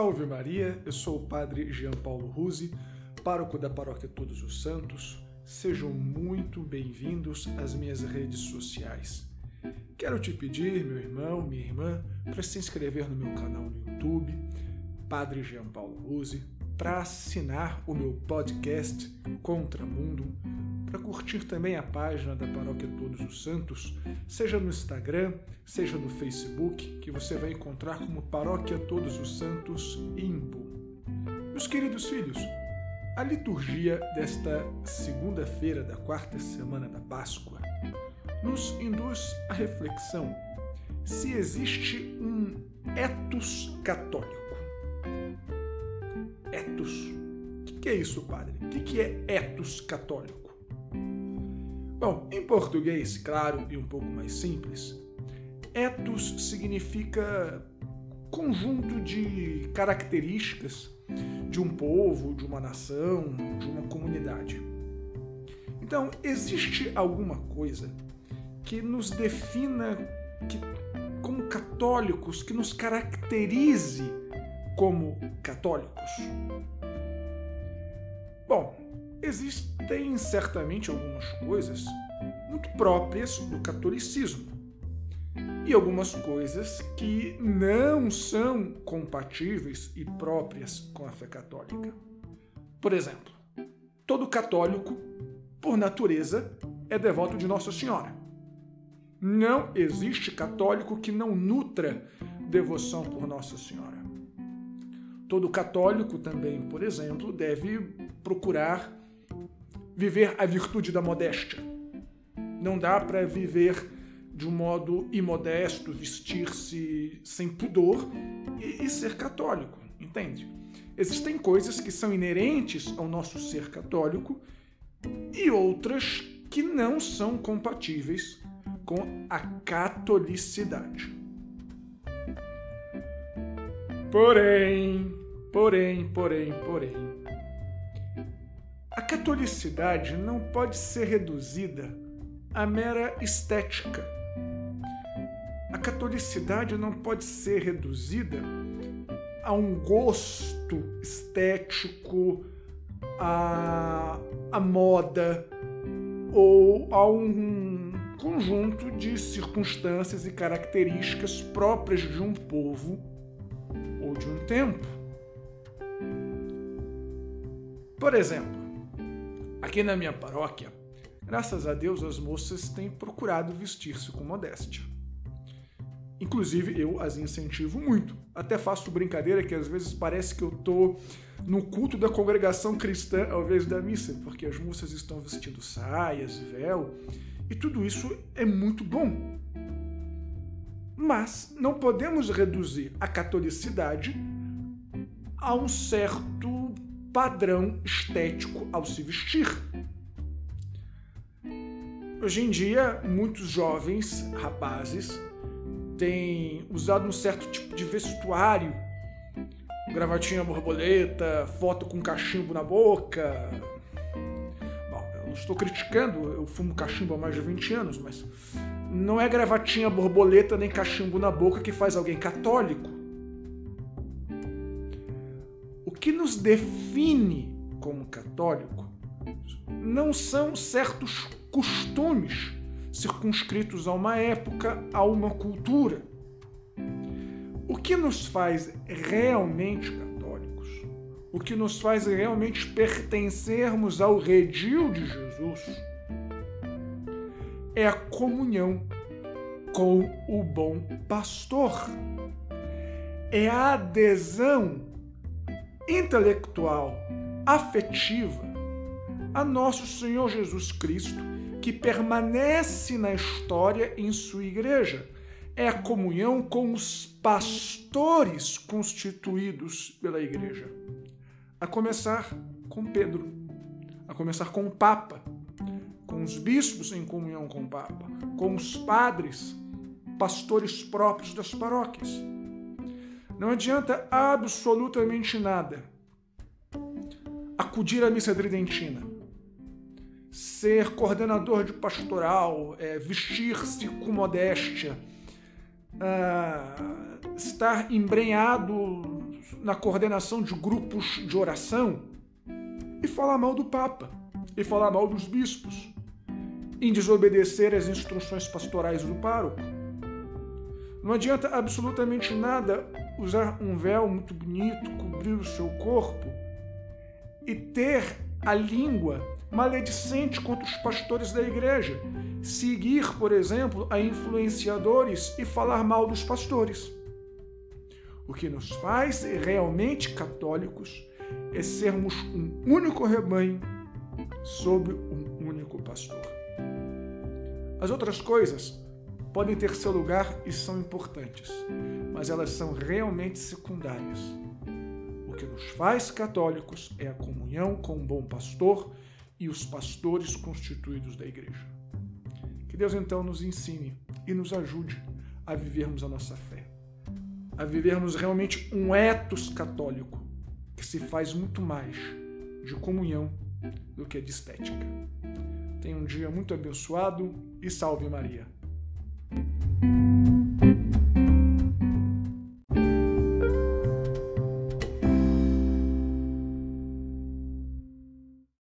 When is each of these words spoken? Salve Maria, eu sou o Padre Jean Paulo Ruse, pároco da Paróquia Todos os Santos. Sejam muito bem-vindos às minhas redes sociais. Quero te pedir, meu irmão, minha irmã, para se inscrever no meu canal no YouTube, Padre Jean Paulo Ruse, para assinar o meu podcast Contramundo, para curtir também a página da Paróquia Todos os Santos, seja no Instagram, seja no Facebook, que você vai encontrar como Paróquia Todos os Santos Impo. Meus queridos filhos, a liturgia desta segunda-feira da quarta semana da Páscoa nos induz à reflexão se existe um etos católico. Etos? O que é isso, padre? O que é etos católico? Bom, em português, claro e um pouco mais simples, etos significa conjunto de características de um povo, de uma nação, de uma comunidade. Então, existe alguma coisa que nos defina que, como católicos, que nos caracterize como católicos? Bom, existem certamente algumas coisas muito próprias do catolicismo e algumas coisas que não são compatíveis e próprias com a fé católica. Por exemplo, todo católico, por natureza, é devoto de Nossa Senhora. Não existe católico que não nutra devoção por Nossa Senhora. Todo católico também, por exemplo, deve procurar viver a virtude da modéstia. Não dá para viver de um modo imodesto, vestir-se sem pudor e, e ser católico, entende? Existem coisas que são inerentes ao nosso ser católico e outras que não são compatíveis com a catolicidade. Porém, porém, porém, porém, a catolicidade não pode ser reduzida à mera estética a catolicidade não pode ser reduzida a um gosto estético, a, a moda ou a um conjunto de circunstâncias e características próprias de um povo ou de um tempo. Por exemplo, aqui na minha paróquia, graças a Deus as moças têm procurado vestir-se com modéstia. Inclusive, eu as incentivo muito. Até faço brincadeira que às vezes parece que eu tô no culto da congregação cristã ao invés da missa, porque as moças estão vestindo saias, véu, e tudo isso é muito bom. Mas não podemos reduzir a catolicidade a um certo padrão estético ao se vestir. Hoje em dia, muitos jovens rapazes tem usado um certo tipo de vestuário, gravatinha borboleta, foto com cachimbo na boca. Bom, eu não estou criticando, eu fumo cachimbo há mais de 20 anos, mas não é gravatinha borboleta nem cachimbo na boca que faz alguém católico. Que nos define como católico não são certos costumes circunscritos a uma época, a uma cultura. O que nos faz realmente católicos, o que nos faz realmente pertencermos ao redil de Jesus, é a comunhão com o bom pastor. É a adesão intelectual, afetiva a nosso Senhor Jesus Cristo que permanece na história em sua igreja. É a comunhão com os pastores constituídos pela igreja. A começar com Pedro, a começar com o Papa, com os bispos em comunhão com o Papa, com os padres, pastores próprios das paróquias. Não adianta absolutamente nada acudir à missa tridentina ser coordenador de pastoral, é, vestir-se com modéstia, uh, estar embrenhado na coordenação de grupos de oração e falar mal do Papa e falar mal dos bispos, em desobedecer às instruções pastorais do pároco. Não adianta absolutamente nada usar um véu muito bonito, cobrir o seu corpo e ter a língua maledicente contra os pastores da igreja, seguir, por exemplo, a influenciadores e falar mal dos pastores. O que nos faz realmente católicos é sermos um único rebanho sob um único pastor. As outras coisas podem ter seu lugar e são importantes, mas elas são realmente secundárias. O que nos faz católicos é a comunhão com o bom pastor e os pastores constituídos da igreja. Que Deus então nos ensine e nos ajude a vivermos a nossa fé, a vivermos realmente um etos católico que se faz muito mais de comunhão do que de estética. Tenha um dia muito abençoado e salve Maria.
Salve 0.00 0.24
Maria, 0.24 0.80
eu 0.86 0.92
sou 0.92 1.16
o 1.18 1.26
Padre 1.26 1.70
Jean 1.70 1.90
Paulo 1.90 2.26
Ruse, 2.26 2.72
pároco 3.22 3.58
da 3.58 3.68
Paróquia 3.68 4.08
Todos 4.08 4.42
os 4.42 4.62
Santos. 4.62 5.22
Sejam 5.44 5.90
muito 5.90 6.62
bem-vindos 6.62 7.46
às 7.58 7.74
minhas 7.74 8.00
redes 8.00 8.40
sociais. 8.40 9.28
Quero 9.98 10.18
te 10.18 10.32
pedir, 10.32 10.86
meu 10.86 10.96
irmão, 10.96 11.46
minha 11.46 11.66
irmã, 11.66 12.02
para 12.24 12.42
se 12.42 12.58
inscrever 12.58 13.10
no 13.10 13.14
meu 13.14 13.34
canal 13.34 13.64
no 13.64 13.92
YouTube, 13.92 14.34
Padre 15.06 15.42
Jean 15.42 15.66
Paulo 15.66 15.98
Ruse, 15.98 16.44
para 16.78 17.00
assinar 17.00 17.84
o 17.86 17.92
meu 17.94 18.14
podcast 18.26 19.06
Contramundo, 19.42 20.34
para 20.90 20.98
curtir 20.98 21.44
também 21.44 21.76
a 21.76 21.82
página 21.82 22.34
da 22.34 22.46
Paróquia 22.48 22.88
Todos 22.98 23.20
os 23.20 23.44
Santos, 23.44 23.96
seja 24.26 24.58
no 24.58 24.68
Instagram, 24.68 25.34
seja 25.64 25.96
no 25.96 26.08
Facebook, 26.08 26.98
que 26.98 27.12
você 27.12 27.36
vai 27.36 27.52
encontrar 27.52 27.98
como 27.98 28.22
Paróquia 28.22 28.78
Todos 28.78 29.18
os 29.18 29.38
Santos 29.38 29.98
Impo. 30.16 30.58
Meus 31.52 31.68
queridos 31.68 32.06
filhos, 32.06 32.38
a 33.16 33.22
liturgia 33.22 34.00
desta 34.16 34.64
segunda-feira 34.84 35.84
da 35.84 35.96
quarta 35.96 36.38
semana 36.38 36.88
da 36.88 37.00
Páscoa 37.00 37.60
nos 38.42 38.72
induz 38.80 39.36
à 39.48 39.54
reflexão 39.54 40.34
se 41.04 41.32
existe 41.32 42.18
um 42.20 42.56
etos 42.96 43.78
católico. 43.84 44.34
Etos? 46.50 46.92
O 47.70 47.80
que 47.80 47.88
é 47.88 47.94
isso, 47.94 48.22
padre? 48.22 48.54
O 48.62 48.68
que 48.68 49.00
é 49.00 49.24
etos 49.28 49.80
católico? 49.80 50.49
Bom, 52.00 52.26
em 52.32 52.42
português, 52.46 53.18
claro 53.18 53.66
e 53.68 53.76
um 53.76 53.82
pouco 53.82 54.06
mais 54.06 54.32
simples, 54.32 54.98
etos 55.74 56.48
significa 56.48 57.62
conjunto 58.30 58.98
de 59.02 59.70
características 59.74 60.88
de 61.50 61.60
um 61.60 61.68
povo, 61.68 62.32
de 62.32 62.46
uma 62.46 62.58
nação, 62.58 63.36
de 63.58 63.66
uma 63.66 63.82
comunidade. 63.82 64.62
Então, 65.82 66.10
existe 66.22 66.90
alguma 66.94 67.36
coisa 67.36 67.94
que 68.64 68.80
nos 68.80 69.10
defina 69.10 69.98
que, 70.48 70.58
como 71.20 71.48
católicos, 71.48 72.42
que 72.42 72.54
nos 72.54 72.72
caracterize 72.72 74.10
como 74.74 75.18
católicos? 75.42 76.10
Bom, 78.48 78.79
existem 79.22 80.16
certamente 80.16 80.90
algumas 80.90 81.24
coisas 81.44 81.84
muito 82.48 82.68
próprias 82.76 83.38
do 83.38 83.60
catolicismo 83.60 84.50
e 85.66 85.72
algumas 85.72 86.14
coisas 86.14 86.80
que 86.96 87.36
não 87.40 88.10
são 88.10 88.72
compatíveis 88.84 89.92
e 89.94 90.04
próprias 90.04 90.80
com 90.92 91.06
a 91.06 91.12
fé 91.12 91.26
católica. 91.26 91.94
Por 92.80 92.92
exemplo, 92.92 93.32
todo 94.06 94.26
católico, 94.26 94.96
por 95.60 95.76
natureza, 95.76 96.50
é 96.88 96.98
devoto 96.98 97.36
de 97.36 97.46
Nossa 97.46 97.70
Senhora. 97.70 98.14
Não 99.20 99.70
existe 99.74 100.32
católico 100.32 100.98
que 100.98 101.12
não 101.12 101.36
nutra 101.36 102.10
devoção 102.48 103.04
por 103.04 103.26
Nossa 103.26 103.56
Senhora. 103.56 103.98
Todo 105.28 105.48
católico 105.50 106.18
também, 106.18 106.62
por 106.62 106.82
exemplo, 106.82 107.32
deve 107.32 107.78
procurar 108.24 108.99
viver 110.00 110.34
a 110.38 110.46
virtude 110.46 110.90
da 110.90 111.02
modéstia. 111.02 111.62
Não 112.58 112.78
dá 112.78 112.98
para 112.98 113.26
viver 113.26 113.90
de 114.32 114.48
um 114.48 114.50
modo 114.50 115.06
imodesto, 115.12 115.92
vestir-se 115.92 117.20
sem 117.22 117.48
pudor 117.48 118.10
e, 118.58 118.82
e 118.82 118.88
ser 118.88 119.18
católico, 119.18 119.78
entende? 120.00 120.48
Existem 120.96 121.36
coisas 121.36 121.80
que 121.80 121.90
são 121.90 122.14
inerentes 122.14 122.94
ao 122.96 123.06
nosso 123.06 123.38
ser 123.38 123.68
católico 123.68 124.40
e 125.34 125.50
outras 125.50 126.22
que 126.50 126.62
não 126.62 126.98
são 126.98 127.36
compatíveis 127.36 128.42
com 128.86 129.26
a 129.28 129.38
catolicidade. 129.66 131.14
Porém, 134.10 135.14
porém, 135.52 136.08
porém, 136.08 136.52
porém, 136.64 137.19
a 139.00 139.02
catolicidade 139.02 140.14
não 140.14 140.38
pode 140.38 140.76
ser 140.76 141.08
reduzida 141.08 141.88
à 142.52 142.66
mera 142.66 143.16
estética 143.22 144.04
a 145.72 145.78
catolicidade 145.78 146.76
não 146.76 146.92
pode 146.92 147.24
ser 147.24 147.62
reduzida 147.62 148.42
a 149.42 149.54
um 149.54 149.76
gosto 149.76 150.84
estético, 151.00 152.44
a, 153.18 154.18
a 154.52 154.60
moda 154.60 155.46
ou 156.34 156.92
a 156.92 157.10
um 157.10 157.92
conjunto 158.20 158.90
de 158.90 159.16
circunstâncias 159.16 160.26
e 160.26 160.30
características 160.30 161.40
próprias 161.40 162.02
de 162.02 162.22
um 162.22 162.34
povo 162.34 163.00
ou 164.02 164.12
de 164.12 164.28
um 164.28 164.44
tempo. 164.44 164.86
Por 167.98 168.14
exemplo, 168.14 168.59
aqui 169.60 169.82
na 169.82 169.96
minha 169.96 170.12
paróquia, 170.12 170.72
graças 171.22 171.66
a 171.66 171.74
Deus 171.74 172.02
as 172.02 172.18
moças 172.18 172.68
têm 172.68 172.90
procurado 172.90 173.52
vestir-se 173.52 174.10
com 174.10 174.24
modéstia. 174.24 174.82
Inclusive, 176.20 176.78
eu 176.78 177.00
as 177.00 177.16
incentivo 177.16 177.80
muito. 177.80 178.14
Até 178.34 178.58
faço 178.58 178.90
brincadeira 178.90 179.42
que 179.42 179.54
às 179.54 179.66
vezes 179.66 179.94
parece 179.94 180.34
que 180.34 180.42
eu 180.42 180.50
tô 180.50 180.96
no 181.46 181.62
culto 181.62 181.96
da 181.96 182.10
congregação 182.10 182.76
cristã 182.76 183.26
ao 183.30 183.42
invés 183.42 183.64
da 183.64 183.80
missa, 183.80 184.20
porque 184.22 184.44
as 184.44 184.58
moças 184.58 184.92
estão 184.92 185.20
vestindo 185.20 185.62
saias, 185.62 186.36
véu, 186.36 186.94
e 187.48 187.54
tudo 187.54 187.84
isso 187.84 188.16
é 188.34 188.44
muito 188.44 188.84
bom. 188.84 189.38
Mas 190.94 191.54
não 191.58 191.74
podemos 191.74 192.28
reduzir 192.28 192.92
a 193.00 193.08
catolicidade 193.08 194.14
a 195.38 195.54
um 195.54 195.66
certo 195.66 196.59
padrão 197.12 197.80
estético 197.84 198.68
ao 198.72 198.84
se 198.84 199.02
vestir. 199.02 199.46
Hoje 202.22 202.42
em 202.42 202.50
dia, 202.50 203.00
muitos 203.02 203.48
jovens 203.48 204.30
rapazes 204.34 205.20
tem 205.96 206.66
usado 206.70 207.08
um 207.08 207.12
certo 207.12 207.50
tipo 207.50 207.74
de 207.74 207.84
vestuário, 207.84 208.74
gravatinha 209.92 210.44
borboleta, 210.44 211.46
foto 211.58 211.86
com 211.86 212.00
cachimbo 212.00 212.54
na 212.54 212.62
boca. 212.62 213.50
Bom, 214.90 215.10
eu 215.14 215.26
não 215.26 215.32
estou 215.32 215.56
criticando, 215.56 216.32
eu 216.32 216.46
fumo 216.46 216.74
cachimbo 216.74 217.14
há 217.14 217.18
mais 217.18 217.34
de 217.34 217.40
20 217.40 217.74
anos, 217.74 217.98
mas 217.98 218.24
não 218.90 219.20
é 219.20 219.28
gravatinha 219.28 219.88
borboleta 219.90 220.56
nem 220.56 220.68
cachimbo 220.68 221.18
na 221.18 221.30
boca 221.30 221.60
que 221.60 221.72
faz 221.72 221.96
alguém 221.96 222.16
católico. 222.16 222.99
Que 226.00 226.10
nos 226.10 226.36
define 226.36 227.54
como 227.78 228.06
católico 228.06 228.88
não 229.68 230.12
são 230.12 230.56
certos 230.56 231.28
costumes 231.50 232.52
circunscritos 232.90 233.86
a 233.86 233.92
uma 233.92 234.16
época, 234.16 234.82
a 234.92 235.04
uma 235.04 235.30
cultura. 235.30 236.02
O 237.68 237.76
que 237.76 237.96
nos 237.96 238.26
faz 238.26 238.72
realmente 238.86 239.92
católicos, 239.92 240.68
o 241.32 241.38
que 241.38 241.54
nos 241.54 241.80
faz 241.80 242.06
realmente 242.06 242.66
pertencermos 242.68 244.00
ao 244.00 244.18
redil 244.18 244.90
de 244.92 245.06
Jesus, 245.06 245.60
é 247.74 247.86
a 247.86 247.92
comunhão 247.92 248.82
com 249.72 250.00
o 250.28 250.42
bom 250.42 250.80
pastor. 251.06 251.72
É 253.30 253.48
a 253.48 253.74
adesão 253.74 254.89
intelectual, 255.90 256.96
afetiva 257.44 258.42
a 259.34 259.44
nosso 259.44 259.86
Senhor 259.86 260.28
Jesus 260.28 260.72
Cristo 260.72 261.20
que 261.60 261.72
permanece 261.72 262.96
na 262.96 263.12
história 263.12 263.92
em 263.96 264.10
sua 264.12 264.44
igreja. 264.44 265.08
É 265.54 265.68
a 265.68 265.82
comunhão 265.82 266.42
com 266.42 266.72
os 266.72 267.06
pastores 267.22 268.56
constituídos 268.56 269.90
pela 270.00 270.20
igreja. 270.20 270.70
A 271.60 271.66
começar 271.66 272.34
com 272.68 272.86
Pedro, 272.86 273.30
a 274.08 274.14
começar 274.14 274.50
com 274.50 274.66
o 274.66 274.70
Papa, 274.70 275.20
com 276.06 276.22
os 276.22 276.38
bispos 276.38 276.92
em 276.92 277.04
comunhão 277.04 277.46
com 277.46 277.62
o 277.62 277.68
Papa, 277.68 278.06
com 278.38 278.54
os 278.54 278.76
padres, 278.76 279.54
pastores 280.18 280.82
próprios 280.82 281.34
das 281.34 281.54
paróquias. 281.54 282.08
Não 283.40 283.48
adianta 283.48 284.06
absolutamente 284.10 285.38
nada 285.38 285.82
acudir 287.56 288.04
à 288.04 288.10
missa 288.10 288.34
tridentina 288.34 289.00
ser 290.30 290.94
coordenador 290.94 291.64
de 291.64 291.72
pastoral, 291.72 292.76
é, 292.78 292.98
vestir-se 292.98 293.88
com 293.88 294.12
modéstia, 294.12 294.94
uh, 295.94 297.34
estar 297.34 297.90
embrenhado 297.90 299.32
na 299.62 299.74
coordenação 299.74 300.42
de 300.42 300.52
grupos 300.52 301.26
de 301.26 301.34
oração 301.34 302.02
e 303.02 303.08
falar 303.08 303.38
mal 303.38 303.54
do 303.54 303.64
Papa 303.64 304.10
e 304.54 304.62
falar 304.62 304.90
mal 304.90 305.08
dos 305.08 305.24
bispos, 305.24 305.90
em 306.78 306.92
desobedecer 306.92 307.74
às 307.74 307.88
instruções 307.88 308.46
pastorais 308.46 309.02
do 309.02 309.14
pároco. 309.14 309.60
Não 311.02 311.14
adianta 311.14 311.48
absolutamente 311.48 312.34
nada 312.34 312.86
usar 313.20 313.58
um 313.60 313.76
véu 313.76 314.08
muito 314.08 314.32
bonito, 314.32 314.90
cobrir 314.92 315.34
o 315.34 315.44
seu 315.44 315.68
corpo 315.78 316.26
e 317.46 317.54
ter 317.54 318.02
a 318.44 318.54
língua 318.54 319.20
maledicente 319.50 320.40
contra 320.40 320.64
os 320.64 320.76
pastores 320.78 321.32
da 321.32 321.42
igreja, 321.42 322.00
seguir, 322.42 323.06
por 323.18 323.32
exemplo, 323.32 323.86
a 323.90 324.00
influenciadores 324.00 325.36
e 325.38 325.44
falar 325.44 325.84
mal 325.84 326.06
dos 326.06 326.22
pastores. 326.22 326.90
O 328.26 328.32
que 328.32 328.48
nos 328.48 328.70
faz 328.70 329.24
realmente 329.24 330.14
católicos 330.14 331.04
é 331.52 331.62
sermos 331.62 332.14
um 332.34 332.62
único 332.66 333.04
rebanho 333.04 333.60
sob 334.42 334.92
um 334.92 335.48
único 335.48 335.82
pastor. 335.82 336.20
As 337.80 337.90
outras 337.90 338.20
coisas 338.20 338.78
podem 339.32 339.56
ter 339.56 339.74
seu 339.74 339.90
lugar 339.90 340.26
e 340.46 340.52
são 340.52 340.78
importantes, 340.78 341.50
mas 342.20 342.28
elas 342.28 342.50
são 342.50 342.74
realmente 342.74 343.38
secundárias. 343.38 344.18
O 345.26 345.32
que 345.32 345.46
nos 345.46 345.70
faz 345.70 346.10
católicos 346.10 346.94
é 346.98 347.06
a 347.06 347.14
comunhão 347.14 347.76
com 347.76 347.96
o 347.96 348.04
bom 348.04 348.22
pastor 348.22 348.92
e 349.38 349.48
os 349.48 349.64
pastores 349.64 350.36
constituídos 350.36 351.16
da 351.16 351.24
igreja. 351.24 351.66
Que 352.68 352.76
Deus 352.76 352.92
então 352.92 353.22
nos 353.22 353.40
ensine 353.40 353.98
e 354.26 354.34
nos 354.34 354.52
ajude 354.52 355.02
a 355.46 355.54
vivermos 355.54 356.04
a 356.04 356.08
nossa 356.10 356.36
fé, 356.36 356.66
a 357.56 357.64
vivermos 357.64 358.16
realmente 358.16 358.68
um 358.70 358.94
etos 358.94 359.48
católico 359.48 360.22
que 360.76 360.84
se 360.84 360.98
faz 360.98 361.32
muito 361.32 361.62
mais 361.62 361.96
de 362.66 362.74
comunhão 362.74 363.32
do 363.96 364.04
que 364.04 364.20
de 364.20 364.30
estética. 364.30 364.76
Tenha 365.80 365.96
um 365.96 366.04
dia 366.04 366.28
muito 366.28 366.52
abençoado 366.52 367.32
e 367.62 367.70
salve 367.70 368.10
Maria. 368.10 368.46